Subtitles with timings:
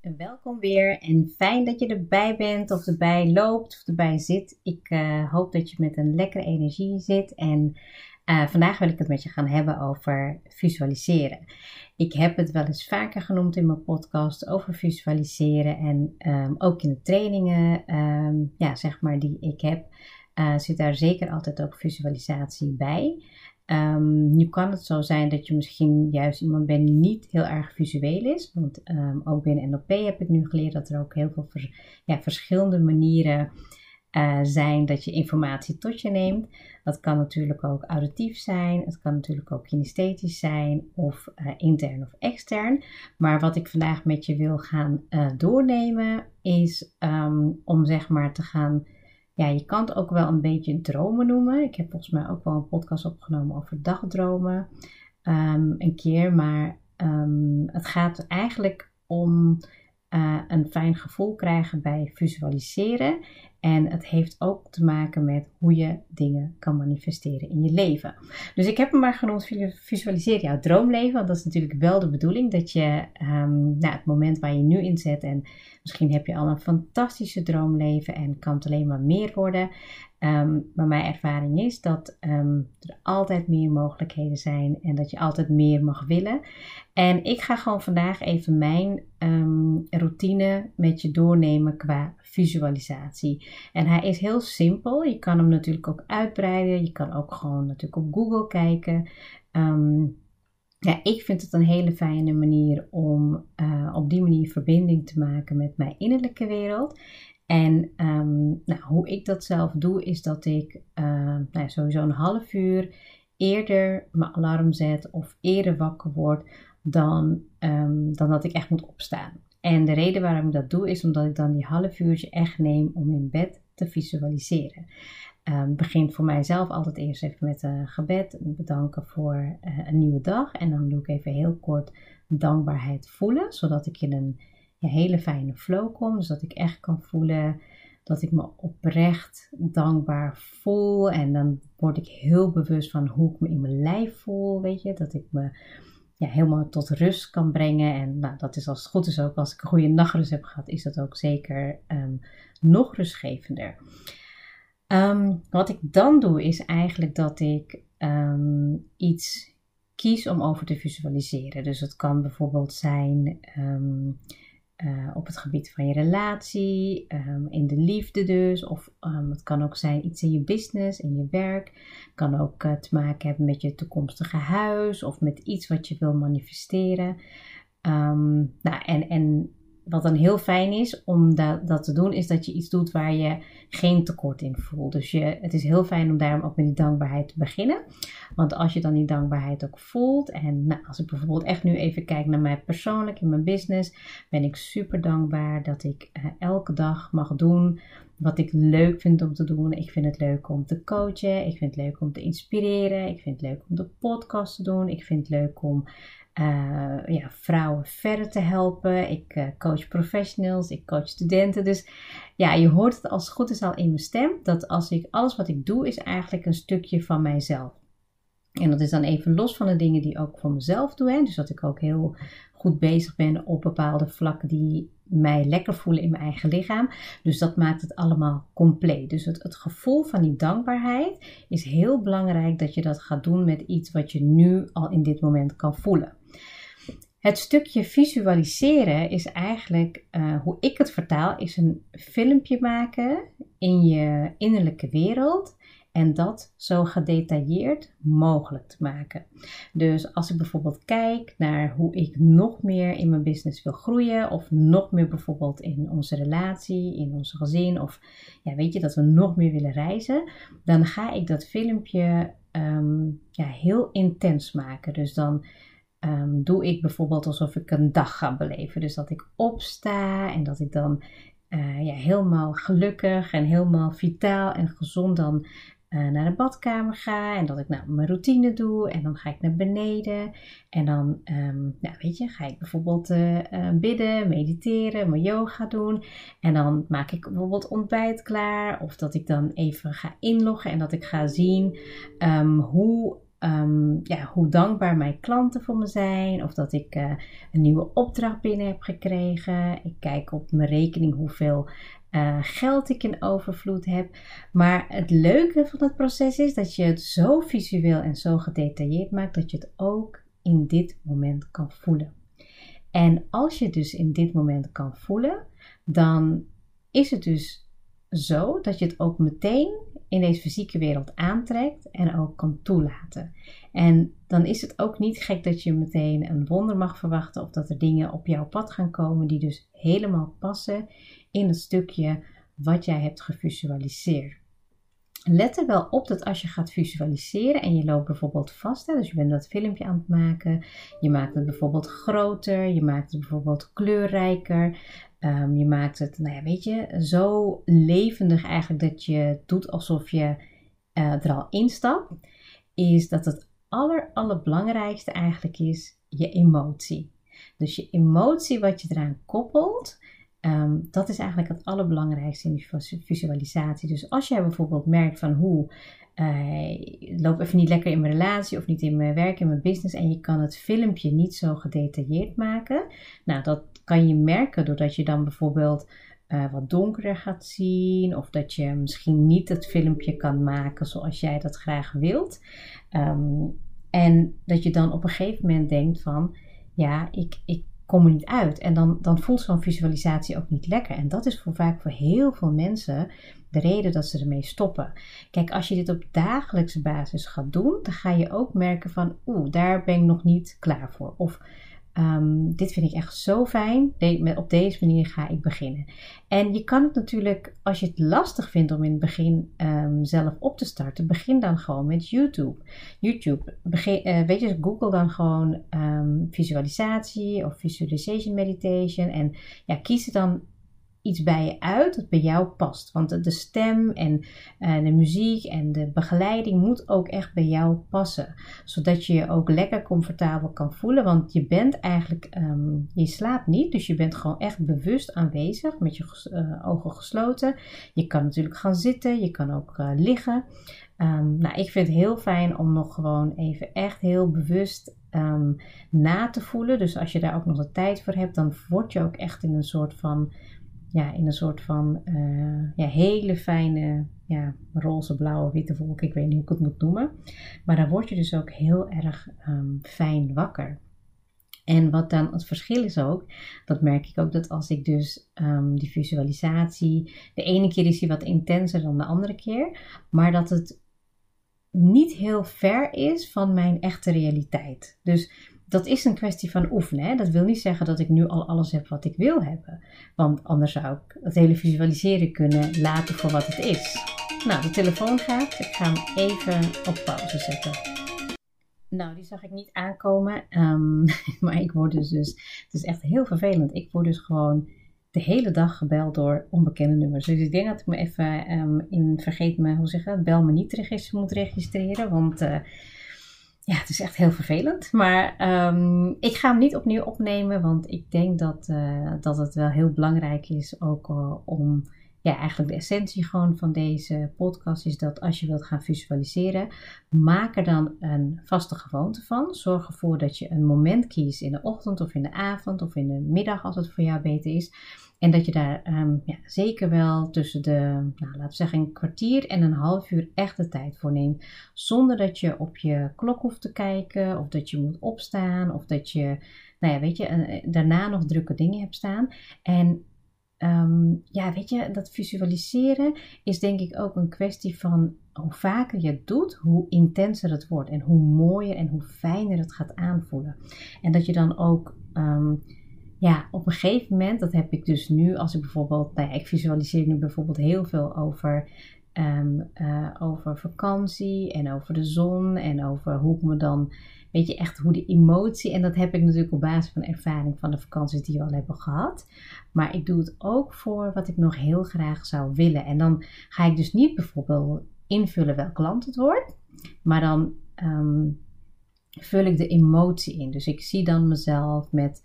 [0.00, 4.60] Welkom weer en fijn dat je erbij bent of erbij loopt of erbij zit.
[4.62, 7.72] Ik uh, hoop dat je met een lekkere energie zit en
[8.24, 11.38] uh, vandaag wil ik het met je gaan hebben over visualiseren.
[11.96, 16.82] Ik heb het wel eens vaker genoemd in mijn podcast over visualiseren en um, ook
[16.82, 19.86] in de trainingen, um, ja, zeg maar, die ik heb,
[20.34, 23.22] uh, zit daar zeker altijd ook visualisatie bij.
[23.72, 27.44] Um, nu kan het zo zijn dat je misschien juist iemand bent die niet heel
[27.44, 28.50] erg visueel is.
[28.54, 31.48] Want um, ook binnen NLP heb ik nu geleerd dat er ook heel veel
[32.04, 33.50] ja, verschillende manieren
[34.16, 36.48] uh, zijn dat je informatie tot je neemt.
[36.84, 42.02] Dat kan natuurlijk ook auditief zijn, het kan natuurlijk ook kinesthetisch zijn of uh, intern
[42.02, 42.82] of extern.
[43.16, 48.32] Maar wat ik vandaag met je wil gaan uh, doornemen is um, om zeg maar
[48.32, 48.84] te gaan
[49.40, 51.62] ja, je kan het ook wel een beetje dromen noemen.
[51.62, 54.68] Ik heb volgens mij ook wel een podcast opgenomen over dagdromen.
[55.22, 59.58] Um, een keer, maar um, het gaat eigenlijk om
[60.14, 63.18] uh, een fijn gevoel krijgen bij visualiseren.
[63.60, 68.14] En het heeft ook te maken met hoe je dingen kan manifesteren in je leven.
[68.54, 71.12] Dus ik heb hem maar genoemd visualiseer jouw droomleven.
[71.12, 72.50] Want dat is natuurlijk wel de bedoeling.
[72.50, 75.22] Dat je um, nou, het moment waar je nu in zet.
[75.22, 75.42] En
[75.82, 78.14] misschien heb je al een fantastische droomleven.
[78.14, 79.70] En kan het alleen maar meer worden.
[80.24, 84.78] Um, maar mijn ervaring is dat um, er altijd meer mogelijkheden zijn.
[84.82, 86.40] En dat je altijd meer mag willen.
[86.92, 93.48] En ik ga gewoon vandaag even mijn um, routine met je doornemen qua visualisatie.
[93.72, 95.02] En hij is heel simpel.
[95.02, 96.84] Je kan hem natuurlijk ook uitbreiden.
[96.84, 99.08] Je kan ook gewoon natuurlijk op Google kijken.
[100.78, 105.18] Ja, ik vind het een hele fijne manier om uh, op die manier verbinding te
[105.18, 107.00] maken met mijn innerlijke wereld.
[107.50, 112.10] En um, nou, hoe ik dat zelf doe, is dat ik uh, nou, sowieso een
[112.10, 112.94] half uur
[113.36, 116.48] eerder mijn alarm zet of eerder wakker word
[116.82, 119.32] dan, um, dan dat ik echt moet opstaan.
[119.60, 122.58] En de reden waarom ik dat doe is omdat ik dan die half uurtje echt
[122.58, 124.86] neem om in bed te visualiseren.
[125.44, 130.20] Um, begin voor mijzelf altijd eerst even met een gebed, bedanken voor uh, een nieuwe
[130.20, 130.52] dag.
[130.52, 131.92] En dan doe ik even heel kort
[132.28, 134.40] dankbaarheid voelen, zodat ik in een
[134.80, 136.22] ja, hele fijne flow kom.
[136.22, 137.60] Zodat ik echt kan voelen
[138.02, 141.10] dat ik me oprecht dankbaar voel.
[141.10, 144.82] En dan word ik heel bewust van hoe ik me in mijn lijf voel, weet
[144.82, 144.94] je.
[144.94, 145.50] Dat ik me
[146.16, 147.94] ja, helemaal tot rust kan brengen.
[147.94, 150.44] En nou, dat is als het goed is ook, als ik een goede nachtrust heb
[150.44, 152.20] gehad, is dat ook zeker um,
[152.60, 153.76] nog rustgevender.
[154.86, 159.54] Um, wat ik dan doe, is eigenlijk dat ik um, iets
[159.94, 161.64] kies om over te visualiseren.
[161.64, 163.38] Dus het kan bijvoorbeeld zijn
[164.84, 168.66] uh, op het gebied van je relatie, um, in de liefde dus.
[168.66, 171.72] Of um, het kan ook zijn iets in je business, in je werk.
[172.14, 175.96] Kan ook uh, te maken hebben met je toekomstige huis of met iets wat je
[175.98, 177.16] wil manifesteren.
[177.86, 179.54] Um, nou, en, en
[179.90, 183.14] wat dan heel fijn is om dat, te doen, is dat je iets doet waar
[183.14, 183.36] je
[183.68, 184.92] geen tekort in voelt.
[184.92, 187.82] Dus je, het is heel fijn om daarom ook met die dankbaarheid te beginnen.
[188.34, 191.76] Want als je dan die dankbaarheid ook voelt, en nou, als ik bijvoorbeeld echt nu
[191.76, 193.94] even kijk naar mij persoonlijk in mijn business,
[194.30, 197.80] ben ik super dankbaar dat ik uh, elke dag mag doen
[198.20, 199.72] wat ik leuk vind om te doen.
[199.72, 201.46] Ik vind het leuk om te coachen.
[201.46, 203.08] Ik vind het leuk om te inspireren.
[203.08, 204.88] Ik vind het leuk om de podcast te doen.
[204.88, 205.84] Ik vind het leuk om
[206.40, 209.10] uh, ja, vrouwen verder te helpen.
[209.10, 211.64] Ik uh, coach professionals, ik coach studenten.
[211.64, 211.88] Dus
[212.36, 214.30] ja, je hoort het als het goed is al in mijn stem.
[214.42, 217.72] Dat als ik alles wat ik doe is eigenlijk een stukje van mijzelf.
[218.52, 221.22] En dat is dan even los van de dingen die ik ook voor mezelf doe.
[221.24, 222.16] Dus dat ik ook heel
[222.52, 226.88] goed bezig ben op bepaalde vlakken die mij lekker voelen in mijn eigen lichaam.
[227.22, 229.10] Dus dat maakt het allemaal compleet.
[229.10, 233.60] Dus het gevoel van die dankbaarheid is heel belangrijk dat je dat gaat doen met
[233.60, 236.18] iets wat je nu al in dit moment kan voelen.
[237.20, 243.18] Het stukje visualiseren is eigenlijk, uh, hoe ik het vertaal, is een filmpje maken
[243.58, 245.56] in je innerlijke wereld
[245.92, 249.24] en dat zo gedetailleerd mogelijk te maken.
[249.72, 254.30] Dus als ik bijvoorbeeld kijk naar hoe ik nog meer in mijn business wil groeien,
[254.30, 258.00] of nog meer bijvoorbeeld in onze relatie, in onze gezin, of
[258.42, 260.30] ja, weet je dat we nog meer willen reizen,
[260.64, 264.92] dan ga ik dat filmpje um, ja, heel intens maken.
[264.92, 265.44] Dus dan
[266.00, 268.80] um, doe ik bijvoorbeeld alsof ik een dag ga beleven.
[268.80, 271.02] Dus dat ik opsta en dat ik dan
[271.48, 275.46] uh, ja, helemaal gelukkig en helemaal vitaal en gezond dan
[275.90, 277.36] uh, naar de badkamer ga.
[277.36, 280.32] En dat ik nou mijn routine doe en dan ga ik naar beneden.
[280.68, 283.38] En dan um, nou, weet je, ga ik bijvoorbeeld uh,
[283.74, 286.04] bidden, mediteren, mijn yoga doen.
[286.40, 290.78] En dan maak ik bijvoorbeeld ontbijt klaar of dat ik dan even ga inloggen en
[290.78, 291.78] dat ik ga zien
[292.18, 296.44] um, hoe ehm, ja, hoe dankbaar mijn klanten voor me zijn.
[296.44, 297.12] Of dat ik eh,
[297.52, 299.84] een nieuwe opdracht binnen heb gekregen.
[299.84, 301.68] Ik kijk op mijn rekening hoeveel
[302.10, 304.16] uh, geld ik in overvloed heb.
[304.52, 309.10] Maar het leuke van het proces is dat je het zo visueel en zo gedetailleerd
[309.10, 312.12] maakt dat je het ook in dit moment kan voelen.
[312.90, 315.46] En als je dus in dit moment kan voelen,
[315.84, 316.44] dan
[316.90, 317.68] is het dus
[318.10, 319.72] zo dat je het ook meteen
[320.10, 323.32] in deze fysieke wereld aantrekt en ook kan toelaten.
[323.72, 327.50] En dan is het ook niet gek dat je meteen een wonder mag verwachten of
[327.50, 330.88] dat er dingen op jouw pad gaan komen die dus helemaal passen
[331.30, 332.24] in het stukje
[332.54, 334.39] wat jij hebt gevisualiseerd.
[335.24, 338.94] Let er wel op dat als je gaat visualiseren en je loopt bijvoorbeeld vast, hè,
[338.94, 340.64] dus je bent dat filmpje aan het maken,
[341.00, 344.78] je maakt het bijvoorbeeld groter, je maakt het bijvoorbeeld kleurrijker,
[345.20, 350.10] um, je maakt het, nou ja, weet je, zo levendig eigenlijk dat je doet alsof
[350.10, 350.36] je
[350.94, 352.12] uh, er al instapt,
[352.74, 357.12] is dat het aller, allerbelangrijkste eigenlijk is je emotie.
[357.56, 359.98] Dus je emotie wat je eraan koppelt,
[360.40, 362.66] Ehm, dat is eigenlijk het allerbelangrijkste in die
[363.04, 363.88] visualisatie.
[363.88, 365.72] Dus als jij bijvoorbeeld merkt van hoe
[366.14, 369.60] uh, loop even niet lekker in mijn relatie of niet in mijn werk, in mijn
[369.60, 372.86] business en je kan het filmpje niet zo gedetailleerd maken.
[373.24, 375.88] Nou, dat kan je merken doordat je dan bijvoorbeeld
[376.28, 381.20] uh, wat donkerder gaat zien of dat je misschien niet het filmpje kan maken zoals
[381.20, 382.40] jij dat graag wilt.
[382.90, 383.58] Um,
[383.90, 386.36] en dat je dan op een gegeven moment denkt van
[386.74, 388.58] ja, ik, ik kom er niet uit.
[388.58, 390.96] En dan, dan voelt zo'n visualisatie ook niet lekker.
[390.96, 393.10] En dat is voor vaak voor heel veel mensen
[393.50, 394.92] de reden dat ze ermee stoppen.
[395.30, 399.16] Kijk, als je dit op dagelijkse basis gaat doen, dan ga je ook merken van,
[399.26, 401.14] oeh, daar ben ik nog niet klaar voor.
[401.16, 401.40] Of
[401.94, 403.92] Um, dit vind ik echt zo fijn.
[404.36, 405.84] op deze manier ga ik beginnen.
[406.28, 410.04] En je kan het natuurlijk, als je het lastig vindt om in het begin um,
[410.04, 412.56] zelf op te starten, begin dan gewoon met YouTube.
[412.98, 419.08] YouTube, begin, uh, weet je, Google dan gewoon um, visualisatie of visualization meditation.
[419.08, 419.32] En
[419.64, 420.40] ja, kies er dan
[421.02, 422.92] iets bij je uit dat bij jou past.
[422.92, 424.24] Want de stem en
[424.60, 428.34] uh, de muziek en de begeleiding moet ook echt bij jou passen.
[428.64, 431.04] Zodat je je ook lekker comfortabel kan voelen.
[431.04, 433.72] Want je bent eigenlijk, um, je slaapt niet.
[433.72, 437.54] Dus je bent gewoon echt bewust aanwezig met je uh, ogen gesloten.
[437.94, 440.44] Je kan natuurlijk gaan zitten, je kan ook uh, liggen.
[440.96, 445.56] Um, nou, ik vind het heel fijn om nog gewoon even echt heel bewust um,
[445.90, 446.78] na te voelen.
[446.78, 449.42] Dus als je daar ook nog de tijd voor hebt, dan word je ook echt
[449.42, 450.32] in een soort van
[450.92, 456.00] ja, in een soort van uh, ja, hele fijne ja, roze, blauwe, witte wolk.
[456.00, 457.10] Ik weet niet hoe ik het moet noemen.
[457.64, 460.80] Maar dan word je dus ook heel erg um, fijn wakker.
[461.64, 463.24] En wat dan het verschil is ook,
[463.64, 467.98] dat merk ik ook dat als ik dus um, die visualisatie, de ene keer is
[467.98, 469.78] die wat intenser dan de andere keer,
[470.10, 470.80] maar dat het
[471.70, 474.98] niet heel ver is van mijn echte realiteit.
[475.02, 475.30] Dus
[475.70, 477.04] dat is een kwestie van oefenen.
[477.04, 477.14] Hè?
[477.14, 479.82] Dat wil niet zeggen dat ik nu al alles heb wat ik wil hebben.
[480.16, 483.96] Want anders zou ik het hele visualiseren kunnen laten voor wat het is.
[484.46, 485.58] Nou, de telefoon gaat.
[485.58, 486.58] Ik ga hem even
[486.88, 487.72] op pauze zetten.
[488.88, 490.44] Nou, die zag ik niet aankomen.
[490.50, 491.04] Um,
[491.40, 492.28] maar ik word dus, dus.
[492.64, 493.74] Het is echt heel vervelend.
[493.74, 494.68] Ik word dus gewoon
[495.10, 497.26] de hele dag gebeld door onbekende nummers.
[497.26, 500.24] Dus ik denk dat ik me even um, in vergeet me, hoe zeg dat?
[500.24, 502.10] Bel me niet register moet registreren.
[502.10, 502.42] Want.
[502.42, 502.56] Uh,
[503.70, 504.92] ja, het is echt heel vervelend.
[504.92, 509.54] Maar um, ik ga hem niet opnieuw opnemen, want ik denk dat, uh, dat het
[509.54, 511.84] wel heel belangrijk is ook uh, om.
[512.22, 516.68] Ja, eigenlijk de essentie gewoon van deze podcast is dat als je wilt gaan visualiseren,
[517.08, 519.54] maak er dan een vaste gewoonte van.
[519.54, 522.96] Zorg ervoor dat je een moment kiest in de ochtend of in de avond of
[522.96, 524.72] in de middag als het voor jou beter is
[525.20, 527.78] en dat je daar um, ja, zeker wel tussen de,
[528.16, 531.44] nou, laten we zeggen, een kwartier en een half uur echt de tijd voor neemt.
[531.74, 535.86] Zonder dat je op je klok hoeft te kijken, of dat je moet opstaan, of
[535.86, 536.38] dat je,
[536.78, 539.28] nou ja, weet je, uh, daarna nog drukke dingen hebt staan.
[539.62, 540.04] En
[540.58, 546.00] um, ja, weet je, dat visualiseren is denk ik ook een kwestie van hoe vaker
[546.00, 547.90] je het doet, hoe intenser het wordt.
[547.90, 550.56] En hoe mooier en hoe fijner het gaat aanvoelen.
[551.02, 551.96] En dat je dan ook.
[552.14, 552.62] Um,
[553.20, 556.34] ja, op een gegeven moment, dat heb ik dus nu, als ik bijvoorbeeld, nou ja,
[556.34, 558.68] ik visualiseer nu bijvoorbeeld heel veel over,
[559.12, 563.92] um, uh, over vakantie en over de zon en over hoe ik me dan,
[564.32, 567.58] weet je, echt hoe de emotie, en dat heb ik natuurlijk op basis van ervaring
[567.58, 569.26] van de vakanties die we al hebben gehad.
[569.72, 572.84] Maar ik doe het ook voor wat ik nog heel graag zou willen.
[572.84, 576.56] En dan ga ik dus niet bijvoorbeeld invullen welk land het wordt,
[577.02, 578.40] maar dan um,
[579.10, 580.50] vul ik de emotie in.
[580.50, 582.22] Dus ik zie dan mezelf met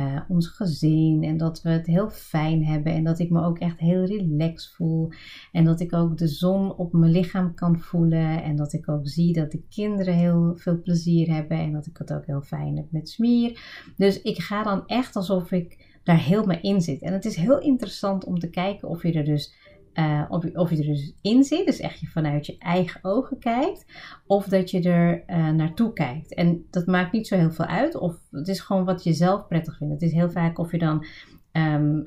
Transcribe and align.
uh, 0.00 0.20
ons 0.28 0.48
gezin 0.48 1.22
en 1.22 1.36
dat 1.36 1.62
we 1.62 1.70
het 1.70 1.86
heel 1.86 2.10
fijn 2.10 2.64
hebben 2.64 2.92
en 2.92 3.04
dat 3.04 3.18
ik 3.18 3.30
me 3.30 3.44
ook 3.44 3.58
echt 3.58 3.78
heel 3.78 4.04
relaxed 4.04 4.72
voel 4.74 5.12
en 5.52 5.64
dat 5.64 5.80
ik 5.80 5.94
ook 5.94 6.18
de 6.18 6.28
zon 6.28 6.76
op 6.76 6.92
mijn 6.92 7.12
lichaam 7.12 7.54
kan 7.54 7.78
voelen 7.78 8.42
en 8.42 8.56
dat 8.56 8.72
ik 8.72 8.88
ook 8.88 9.08
zie 9.08 9.32
dat 9.32 9.50
de 9.50 9.62
kinderen 9.68 10.14
heel 10.14 10.52
veel 10.56 10.82
plezier 10.82 11.34
hebben 11.34 11.58
en 11.58 11.72
dat 11.72 11.86
ik 11.86 11.96
het 11.96 12.12
ook 12.12 12.26
heel 12.26 12.42
fijn 12.42 12.76
heb 12.76 12.86
met 12.90 13.08
smier. 13.08 13.60
Dus 13.96 14.22
ik 14.22 14.38
ga 14.38 14.62
dan 14.62 14.86
echt 14.86 15.16
alsof 15.16 15.52
ik 15.52 15.90
daar 16.02 16.24
helemaal 16.24 16.58
in 16.60 16.80
zit. 16.80 17.02
En 17.02 17.12
het 17.12 17.24
is 17.24 17.36
heel 17.36 17.60
interessant 17.60 18.24
om 18.24 18.38
te 18.38 18.50
kijken 18.50 18.88
of 18.88 19.02
je 19.02 19.12
er 19.12 19.24
dus 19.24 19.54
uh, 19.94 20.24
of, 20.28 20.70
je 20.70 20.76
er 20.76 20.86
dus 20.86 21.12
in 21.20 21.44
zit, 21.44 21.66
dus 21.66 21.80
echt 21.80 22.00
je 22.00 22.06
vanuit 22.06 22.46
je 22.46 22.58
eigen 22.58 23.04
ogen 23.04 23.38
kijkt, 23.38 23.86
of 24.26 24.46
dat 24.46 24.70
je 24.70 24.82
er 24.82 25.24
uh, 25.26 25.50
naartoe 25.50 25.92
kijkt. 25.92 26.34
En 26.34 26.66
dat 26.70 26.86
maakt 26.86 27.12
niet 27.12 27.26
zo 27.26 27.36
heel 27.36 27.50
veel 27.50 27.64
uit, 27.64 27.94
of 27.94 28.16
het 28.30 28.48
is 28.48 28.60
gewoon 28.60 28.84
wat 28.84 29.04
je 29.04 29.12
zelf 29.12 29.46
prettig 29.46 29.76
vindt. 29.76 29.92
Het 29.92 30.02
is 30.02 30.12
heel 30.12 30.30
vaak 30.30 30.58
of 30.58 30.70
je 30.72 30.78
dan 30.78 31.04
um, 31.52 32.02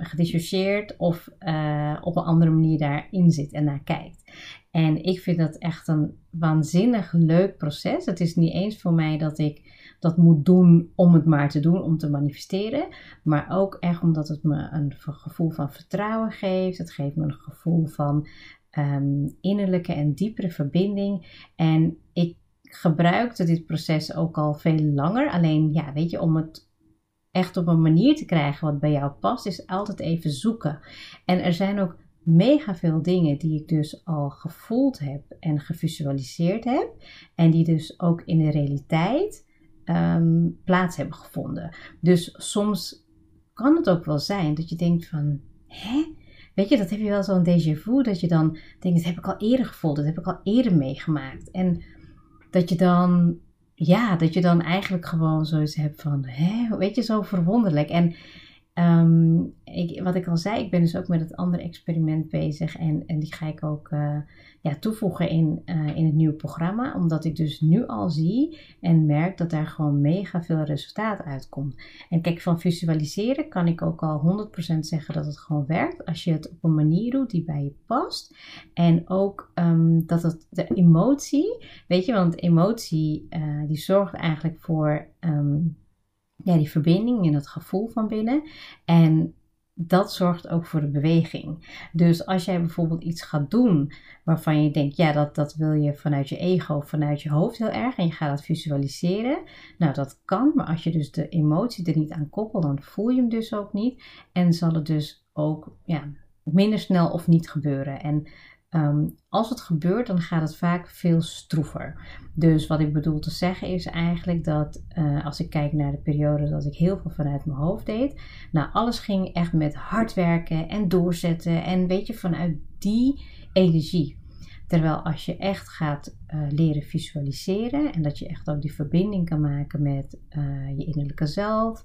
of 0.97 1.29
uh, 1.39 1.97
op 2.01 2.15
een 2.15 2.23
andere 2.23 2.51
manier 2.51 2.77
daarin 2.77 3.31
zit 3.31 3.51
en 3.51 3.63
naar 3.63 3.83
kijkt. 3.83 4.23
En 4.71 5.03
ik 5.03 5.19
vind 5.19 5.37
dat 5.37 5.57
echt 5.57 5.87
een 5.87 6.17
waanzinnig 6.29 7.13
leuk 7.13 7.57
proces. 7.57 8.05
Het 8.05 8.19
is 8.19 8.35
niet 8.35 8.53
eens 8.53 8.81
voor 8.81 8.93
mij 8.93 9.17
dat 9.17 9.37
ik 9.37 9.73
dat 9.99 10.17
moet 10.17 10.45
doen 10.45 10.91
om 10.95 11.13
het 11.13 11.25
maar 11.25 11.49
te 11.49 11.59
doen, 11.59 11.81
om 11.81 11.97
te 11.97 12.09
manifesteren. 12.09 12.87
Maar 13.23 13.45
ook 13.49 13.77
echt 13.79 14.01
omdat 14.01 14.27
het 14.27 14.43
me 14.43 14.69
een 14.71 14.93
gevoel 14.97 15.49
van 15.49 15.71
vertrouwen 15.71 16.31
geeft. 16.31 16.77
Het 16.77 16.91
geeft 16.91 17.15
me 17.15 17.23
een 17.23 17.33
gevoel 17.33 17.85
van 17.85 18.27
um, 18.77 19.35
innerlijke 19.41 19.93
en 19.93 20.13
diepere 20.13 20.49
verbinding. 20.49 21.43
En 21.55 21.97
ik 22.13 22.37
gebruikte 22.61 23.43
dit 23.43 23.65
proces 23.65 24.15
ook 24.15 24.37
al 24.37 24.53
veel 24.53 24.79
langer. 24.79 25.29
Alleen, 25.29 25.73
ja, 25.73 25.93
weet 25.93 26.09
je, 26.09 26.21
om 26.21 26.35
het 26.35 26.64
echt 27.35 27.57
op 27.57 27.67
een 27.67 27.81
manier 27.81 28.15
te 28.15 28.25
krijgen 28.25 28.67
wat 28.67 28.79
bij 28.79 28.91
jou 28.91 29.11
past, 29.11 29.45
is 29.45 29.67
altijd 29.67 29.99
even 29.99 30.31
zoeken. 30.31 30.79
En 31.25 31.43
er 31.43 31.53
zijn 31.53 31.79
ook 31.79 31.97
mega 32.23 32.75
veel 32.75 33.01
dingen 33.01 33.37
die 33.37 33.61
ik 33.61 33.67
dus 33.67 34.05
al 34.05 34.29
gevoeld 34.29 34.99
heb 34.99 35.21
en 35.39 35.59
gevisualiseerd 35.59 36.63
heb. 36.63 36.89
En 37.35 37.51
die 37.51 37.63
dus 37.63 37.99
ook 37.99 38.21
in 38.21 38.37
de 38.37 38.51
realiteit 38.51 39.45
Ehm, 39.85 40.47
plaats 40.63 40.97
hebben 40.97 41.15
gevonden. 41.15 41.75
Dus 42.01 42.35
soms 42.37 43.05
kan 43.53 43.75
het 43.75 43.89
ook 43.89 44.05
wel 44.05 44.19
zijn 44.19 44.53
dat 44.53 44.69
je 44.69 44.75
denkt 44.75 45.07
van, 45.07 45.39
hè? 45.67 46.13
Weet 46.55 46.69
je, 46.69 46.77
dat 46.77 46.89
heb 46.89 46.99
je 46.99 47.09
wel 47.09 47.23
zo'n 47.23 47.45
déjà 47.45 47.79
vu, 47.79 48.03
dat 48.03 48.19
je 48.19 48.27
dan 48.27 48.57
denkt, 48.79 48.97
dat 48.97 49.07
heb 49.07 49.17
ik 49.17 49.27
al 49.27 49.37
eerder 49.37 49.65
gevoeld, 49.65 49.95
dat 49.95 50.05
heb 50.05 50.17
ik 50.17 50.25
al 50.25 50.39
eerder 50.43 50.75
meegemaakt. 50.75 51.51
En 51.51 51.83
dat 52.49 52.69
je 52.69 52.75
dan, 52.75 53.37
ja, 53.75 54.15
dat 54.15 54.33
je 54.33 54.41
dan 54.41 54.61
eigenlijk 54.61 55.05
gewoon 55.05 55.45
zoiets 55.45 55.75
hebt 55.75 56.01
van, 56.01 56.25
hè? 56.25 56.77
Weet 56.77 56.95
je, 56.95 57.01
zo 57.01 57.21
verwonderlijk. 57.21 57.89
En 57.89 58.15
ehm, 58.75 59.43
ik, 59.63 60.01
wat 60.03 60.15
ik 60.15 60.27
al 60.27 60.37
zei, 60.37 60.63
ik 60.63 60.71
ben 60.71 60.81
dus 60.81 60.97
ook 60.97 61.07
met 61.07 61.19
het 61.19 61.35
andere 61.35 61.63
experiment 61.63 62.29
bezig 62.29 62.77
en, 62.77 63.03
en 63.05 63.19
die 63.19 63.33
ga 63.33 63.47
ik 63.47 63.63
ook 63.63 63.91
uh, 63.91 64.17
ja, 64.61 64.75
toevoegen 64.79 65.29
in, 65.29 65.61
uh, 65.65 65.95
in 65.95 66.05
het 66.05 66.13
nieuwe 66.13 66.33
programma. 66.33 66.93
Omdat 66.95 67.25
ik 67.25 67.35
dus 67.35 67.61
nu 67.61 67.87
al 67.87 68.09
zie 68.09 68.59
en 68.81 69.05
merk 69.05 69.37
dat 69.37 69.49
daar 69.49 69.67
gewoon 69.67 70.01
mega 70.01 70.43
veel 70.43 70.63
resultaat 70.63 71.23
uitkomt. 71.23 71.75
En 72.09 72.21
kijk, 72.21 72.41
van 72.41 72.59
visualiseren 72.59 73.49
kan 73.49 73.67
ik 73.67 73.81
ook 73.81 74.03
al 74.03 74.49
100% 74.75 74.79
zeggen 74.79 75.13
dat 75.13 75.25
het 75.25 75.39
gewoon 75.39 75.65
werkt. 75.65 76.05
Als 76.05 76.23
je 76.23 76.31
het 76.31 76.49
op 76.49 76.63
een 76.63 76.75
manier 76.75 77.11
doet 77.11 77.29
die 77.29 77.43
bij 77.43 77.63
je 77.63 77.75
past. 77.85 78.35
En 78.73 79.09
ook 79.09 79.51
um, 79.55 80.05
dat 80.05 80.23
het 80.23 80.47
de 80.49 80.67
emotie, 80.67 81.65
weet 81.87 82.05
je, 82.05 82.13
want 82.13 82.41
emotie 82.41 83.27
uh, 83.29 83.67
die 83.67 83.77
zorgt 83.77 84.13
eigenlijk 84.13 84.59
voor 84.59 85.07
um, 85.19 85.77
ja, 86.43 86.57
die 86.57 86.69
verbinding 86.69 87.25
en 87.25 87.33
het 87.33 87.47
gevoel 87.47 87.87
van 87.87 88.07
binnen. 88.07 88.43
En 88.85 89.35
dat 89.77 90.13
zorgt 90.13 90.47
ook 90.47 90.65
voor 90.65 90.81
de 90.81 90.87
beweging. 90.87 91.77
Dus 91.91 92.25
als 92.25 92.45
jij 92.45 92.59
bijvoorbeeld 92.59 93.03
iets 93.03 93.21
gaat 93.21 93.51
doen 93.51 93.91
waarvan 94.23 94.63
je 94.63 94.71
denkt, 94.71 94.95
ja, 94.95 95.11
dat, 95.11 95.35
dat 95.35 95.55
wil 95.55 95.73
je 95.73 95.93
vanuit 95.93 96.29
je 96.29 96.37
ego 96.37 96.79
vanuit 96.79 97.21
je 97.21 97.29
hoofd 97.29 97.57
heel 97.57 97.69
erg 97.69 97.97
en 97.97 98.05
je 98.05 98.11
gaat 98.11 98.29
dat 98.29 98.45
visualiseren, 98.45 99.43
nou 99.77 99.93
dat 99.93 100.21
kan, 100.25 100.51
maar 100.55 100.65
als 100.65 100.83
je 100.83 100.91
dus 100.91 101.11
de 101.11 101.29
emotie 101.29 101.85
er 101.85 101.97
niet 101.97 102.11
aan 102.11 102.29
koppelt, 102.29 102.63
dan 102.63 102.81
voel 102.81 103.09
je 103.09 103.19
hem 103.19 103.29
dus 103.29 103.53
ook 103.53 103.73
niet 103.73 104.03
en 104.31 104.53
zal 104.53 104.73
het 104.73 104.85
dus 104.85 105.27
ook 105.33 105.77
ja, 105.85 106.11
minder 106.43 106.79
snel 106.79 107.09
of 107.09 107.27
niet 107.27 107.49
gebeuren. 107.49 108.01
En 108.01 108.27
Ehm, 108.75 109.07
als 109.29 109.49
het 109.49 109.61
gebeurt, 109.61 110.07
dan 110.07 110.21
gaat 110.21 110.41
het 110.41 110.57
vaak 110.57 110.89
veel 110.89 111.21
stroever. 111.21 111.95
Dus 112.33 112.67
wat 112.67 112.79
ik 112.79 112.93
bedoel 112.93 113.19
te 113.19 113.31
zeggen 113.31 113.67
is 113.67 113.85
eigenlijk 113.85 114.43
dat 114.43 114.83
uh, 114.97 115.25
als 115.25 115.39
ik 115.39 115.49
kijk 115.49 115.73
naar 115.73 115.91
de 115.91 115.97
periode 115.97 116.49
dat 116.49 116.65
ik 116.65 116.75
heel 116.75 116.97
veel 116.97 117.11
vanuit 117.11 117.45
mijn 117.45 117.57
hoofd 117.59 117.85
deed, 117.85 118.21
nou 118.51 118.69
alles 118.71 118.99
ging 118.99 119.33
echt 119.33 119.53
met 119.53 119.75
hard 119.75 120.13
werken 120.13 120.69
en 120.69 120.87
doorzetten 120.87 121.63
en 121.63 121.87
weet 121.87 122.07
je 122.07 122.13
vanuit 122.13 122.57
die 122.79 123.25
energie. 123.53 124.17
Terwijl 124.67 124.95
als 124.95 125.25
je 125.25 125.37
echt 125.37 125.69
gaat 125.69 126.17
uh, 126.33 126.41
leren 126.49 126.83
visualiseren 126.83 127.93
en 127.93 128.01
dat 128.01 128.19
je 128.19 128.27
echt 128.27 128.49
ook 128.49 128.61
die 128.61 128.73
verbinding 128.73 129.29
kan 129.29 129.41
maken 129.41 129.81
met 129.81 130.19
uh, 130.37 130.77
je 130.77 130.85
innerlijke 130.85 131.27
zelf, 131.27 131.83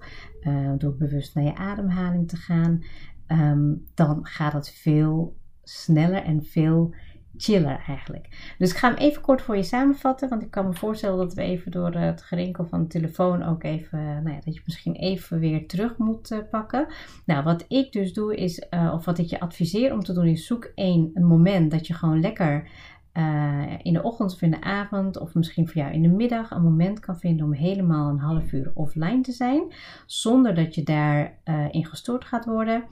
door 0.78 0.96
bewust 0.96 1.34
naar 1.34 1.44
je 1.44 1.54
ademhaling 1.54 2.28
te 2.28 2.36
gaan, 2.36 2.82
um, 3.26 3.84
dan 3.94 4.26
gaat 4.26 4.52
het 4.52 4.70
veel 4.70 5.38
sneller 5.70 6.22
en 6.22 6.44
veel 6.44 6.94
chiller 7.36 7.82
eigenlijk. 7.86 8.54
Dus 8.58 8.70
ik 8.70 8.76
ga 8.76 8.88
hem 8.88 8.96
even 8.96 9.22
kort 9.22 9.42
voor 9.42 9.56
je 9.56 9.62
samenvatten, 9.62 10.28
want 10.28 10.42
ik 10.42 10.50
kan 10.50 10.66
me 10.66 10.74
voorstellen 10.74 11.18
dat 11.18 11.34
we 11.34 11.42
even 11.42 11.70
door 11.70 11.94
het 11.94 12.22
gerinkel 12.22 12.66
van 12.66 12.82
de 12.82 12.86
telefoon 12.86 13.42
ook 13.42 13.62
even, 13.62 13.98
nou 13.98 14.30
ja, 14.30 14.40
dat 14.44 14.54
je 14.54 14.60
misschien 14.64 14.94
even 14.94 15.38
weer 15.38 15.66
terug 15.66 15.96
moet 15.96 16.30
uh, 16.30 16.38
pakken. 16.50 16.86
Nou, 17.26 17.44
wat 17.44 17.64
ik 17.68 17.92
dus 17.92 18.12
doe 18.12 18.36
is, 18.36 18.66
uh, 18.70 18.92
of 18.94 19.04
wat 19.04 19.18
ik 19.18 19.26
je 19.26 19.40
adviseer 19.40 19.92
om 19.92 20.00
te 20.00 20.12
doen, 20.12 20.26
is 20.26 20.46
zoek 20.46 20.72
één 20.74 21.10
een 21.14 21.26
moment 21.26 21.70
dat 21.70 21.86
je 21.86 21.94
gewoon 21.94 22.20
lekker 22.20 22.68
uh, 23.14 23.64
in 23.82 23.92
de 23.92 24.02
ochtend 24.02 24.32
of 24.32 24.42
in 24.42 24.50
de 24.50 24.62
avond, 24.62 25.18
of 25.18 25.34
misschien 25.34 25.66
voor 25.68 25.82
jou 25.82 25.92
in 25.92 26.02
de 26.02 26.08
middag, 26.08 26.50
een 26.50 26.62
moment 26.62 27.00
kan 27.00 27.18
vinden 27.18 27.46
om 27.46 27.52
helemaal 27.52 28.10
een 28.10 28.18
half 28.18 28.52
uur 28.52 28.70
offline 28.74 29.20
te 29.20 29.32
zijn, 29.32 29.62
zonder 30.06 30.54
dat 30.54 30.74
je 30.74 30.82
daarin 30.82 31.32
in 31.70 31.86
gestoord 31.86 32.24
gaat 32.24 32.44
worden. 32.44 32.84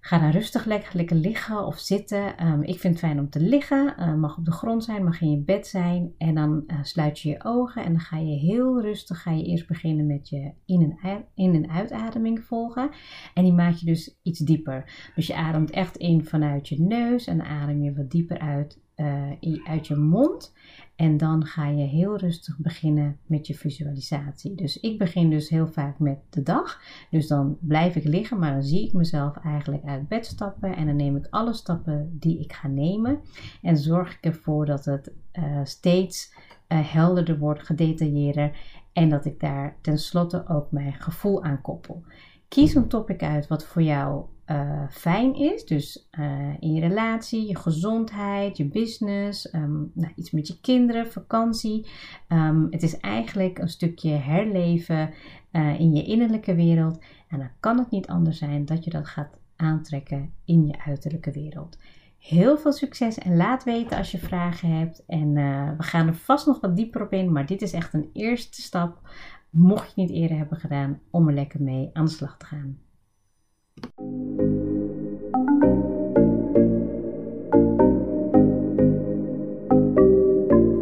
Ga 0.00 0.18
dan 0.18 0.30
rustig 0.30 0.64
lekker, 0.64 1.16
liggen 1.16 1.66
of 1.66 1.78
zitten. 1.78 2.46
Um, 2.46 2.62
ik 2.62 2.78
vind 2.78 2.94
het 2.94 3.02
fijn 3.04 3.18
om 3.18 3.30
te 3.30 3.40
liggen. 3.40 3.94
Uh, 3.98 4.14
mag 4.14 4.38
op 4.38 4.44
de 4.44 4.52
grond 4.52 4.84
zijn, 4.84 5.04
mag 5.04 5.20
in 5.20 5.30
je 5.30 5.38
bed 5.42 5.66
zijn. 5.66 6.12
En 6.18 6.34
dan 6.34 6.64
uh, 6.66 6.76
sluit 6.82 7.18
je 7.20 7.28
je 7.28 7.44
ogen 7.44 7.84
en 7.84 7.92
dan 7.92 8.00
ga 8.00 8.18
je 8.18 8.36
heel 8.38 8.80
rustig 8.80 9.22
ga 9.22 9.30
je 9.30 9.44
eerst 9.44 9.66
beginnen 9.68 10.06
met 10.06 10.28
je 10.28 10.52
in- 10.66 10.98
en, 11.02 11.24
in- 11.34 11.54
en 11.54 11.70
uitademing 11.70 12.40
volgen. 12.44 12.90
En 13.34 13.44
die 13.44 13.52
maak 13.52 13.74
je 13.74 13.86
dus 13.86 14.18
iets 14.22 14.38
dieper. 14.38 15.10
Dus 15.14 15.26
je 15.26 15.34
ademt 15.36 15.70
echt 15.70 15.96
in 15.96 16.24
vanuit 16.24 16.68
je 16.68 16.80
neus 16.82 17.26
en 17.26 17.42
adem 17.42 17.82
je 17.82 17.94
wat 17.94 18.10
dieper 18.10 18.38
uit 18.38 18.80
uh, 19.00 19.64
uit 19.64 19.86
je 19.86 19.96
mond. 19.96 20.52
En 20.96 21.16
dan 21.16 21.44
ga 21.44 21.68
je 21.68 21.84
heel 21.84 22.16
rustig 22.16 22.58
beginnen 22.58 23.18
met 23.26 23.46
je 23.46 23.54
visualisatie. 23.54 24.54
Dus 24.54 24.80
ik 24.80 24.98
begin 24.98 25.30
dus 25.30 25.48
heel 25.48 25.66
vaak 25.66 25.98
met 25.98 26.18
de 26.30 26.42
dag. 26.42 26.82
Dus 27.10 27.26
dan 27.26 27.56
blijf 27.60 27.96
ik 27.96 28.04
liggen, 28.04 28.38
maar 28.38 28.52
dan 28.52 28.62
zie 28.62 28.86
ik 28.86 28.92
mezelf 28.92 29.36
eigenlijk 29.36 29.84
uit 29.84 30.08
bed 30.08 30.26
stappen. 30.26 30.76
En 30.76 30.86
dan 30.86 30.96
neem 30.96 31.16
ik 31.16 31.26
alle 31.30 31.52
stappen 31.52 32.16
die 32.18 32.38
ik 32.38 32.52
ga 32.52 32.68
nemen. 32.68 33.20
En 33.62 33.76
zorg 33.76 34.12
ik 34.12 34.24
ervoor 34.24 34.66
dat 34.66 34.84
het 34.84 35.12
uh, 35.32 35.60
steeds 35.64 36.34
uh, 36.68 36.92
helderder 36.92 37.38
wordt, 37.38 37.66
gedetailleerder. 37.66 38.58
En 38.92 39.08
dat 39.08 39.24
ik 39.24 39.40
daar 39.40 39.76
tenslotte 39.80 40.48
ook 40.48 40.72
mijn 40.72 40.92
gevoel 40.92 41.42
aan 41.42 41.60
koppel. 41.60 42.04
Kies 42.48 42.74
een 42.74 42.88
topic 42.88 43.22
uit 43.22 43.46
wat 43.46 43.64
voor 43.64 43.82
jou 43.82 44.24
uh, 44.50 44.82
fijn 44.90 45.34
is. 45.34 45.64
Dus 45.64 46.08
uh, 46.18 46.54
in 46.60 46.74
je 46.74 46.80
relatie, 46.80 47.46
je 47.46 47.56
gezondheid, 47.56 48.56
je 48.56 48.68
business, 48.68 49.54
um, 49.54 49.90
nou, 49.94 50.12
iets 50.16 50.30
met 50.30 50.46
je 50.48 50.60
kinderen, 50.60 51.12
vakantie. 51.12 51.86
Um, 52.28 52.66
het 52.70 52.82
is 52.82 53.00
eigenlijk 53.00 53.58
een 53.58 53.68
stukje 53.68 54.10
herleven 54.10 55.10
uh, 55.52 55.80
in 55.80 55.94
je 55.94 56.04
innerlijke 56.04 56.54
wereld. 56.54 56.98
En 57.28 57.38
dan 57.38 57.50
kan 57.60 57.78
het 57.78 57.90
niet 57.90 58.06
anders 58.06 58.38
zijn 58.38 58.64
dat 58.64 58.84
je 58.84 58.90
dat 58.90 59.08
gaat 59.08 59.38
aantrekken 59.56 60.32
in 60.44 60.66
je 60.66 60.78
uiterlijke 60.84 61.30
wereld. 61.32 61.78
Heel 62.18 62.58
veel 62.58 62.72
succes 62.72 63.18
en 63.18 63.36
laat 63.36 63.64
weten 63.64 63.96
als 63.96 64.10
je 64.10 64.18
vragen 64.18 64.78
hebt. 64.78 65.04
En 65.06 65.32
we 65.76 65.82
gaan 65.82 66.06
er 66.06 66.14
vast 66.14 66.46
nog 66.46 66.60
wat 66.60 66.76
dieper 66.76 67.02
op 67.02 67.12
in, 67.12 67.32
maar 67.32 67.46
dit 67.46 67.62
is 67.62 67.72
echt 67.72 67.94
een 67.94 68.10
eerste 68.12 68.62
stap. 68.62 69.10
Mocht 69.50 69.94
je 69.94 70.00
het 70.00 70.10
niet 70.10 70.20
eerder 70.20 70.36
hebben 70.36 70.58
gedaan, 70.58 71.00
om 71.10 71.28
er 71.28 71.34
lekker 71.34 71.62
mee 71.62 71.90
aan 71.92 72.04
de 72.04 72.10
slag 72.10 72.36
te 72.36 72.46
gaan. 72.46 72.78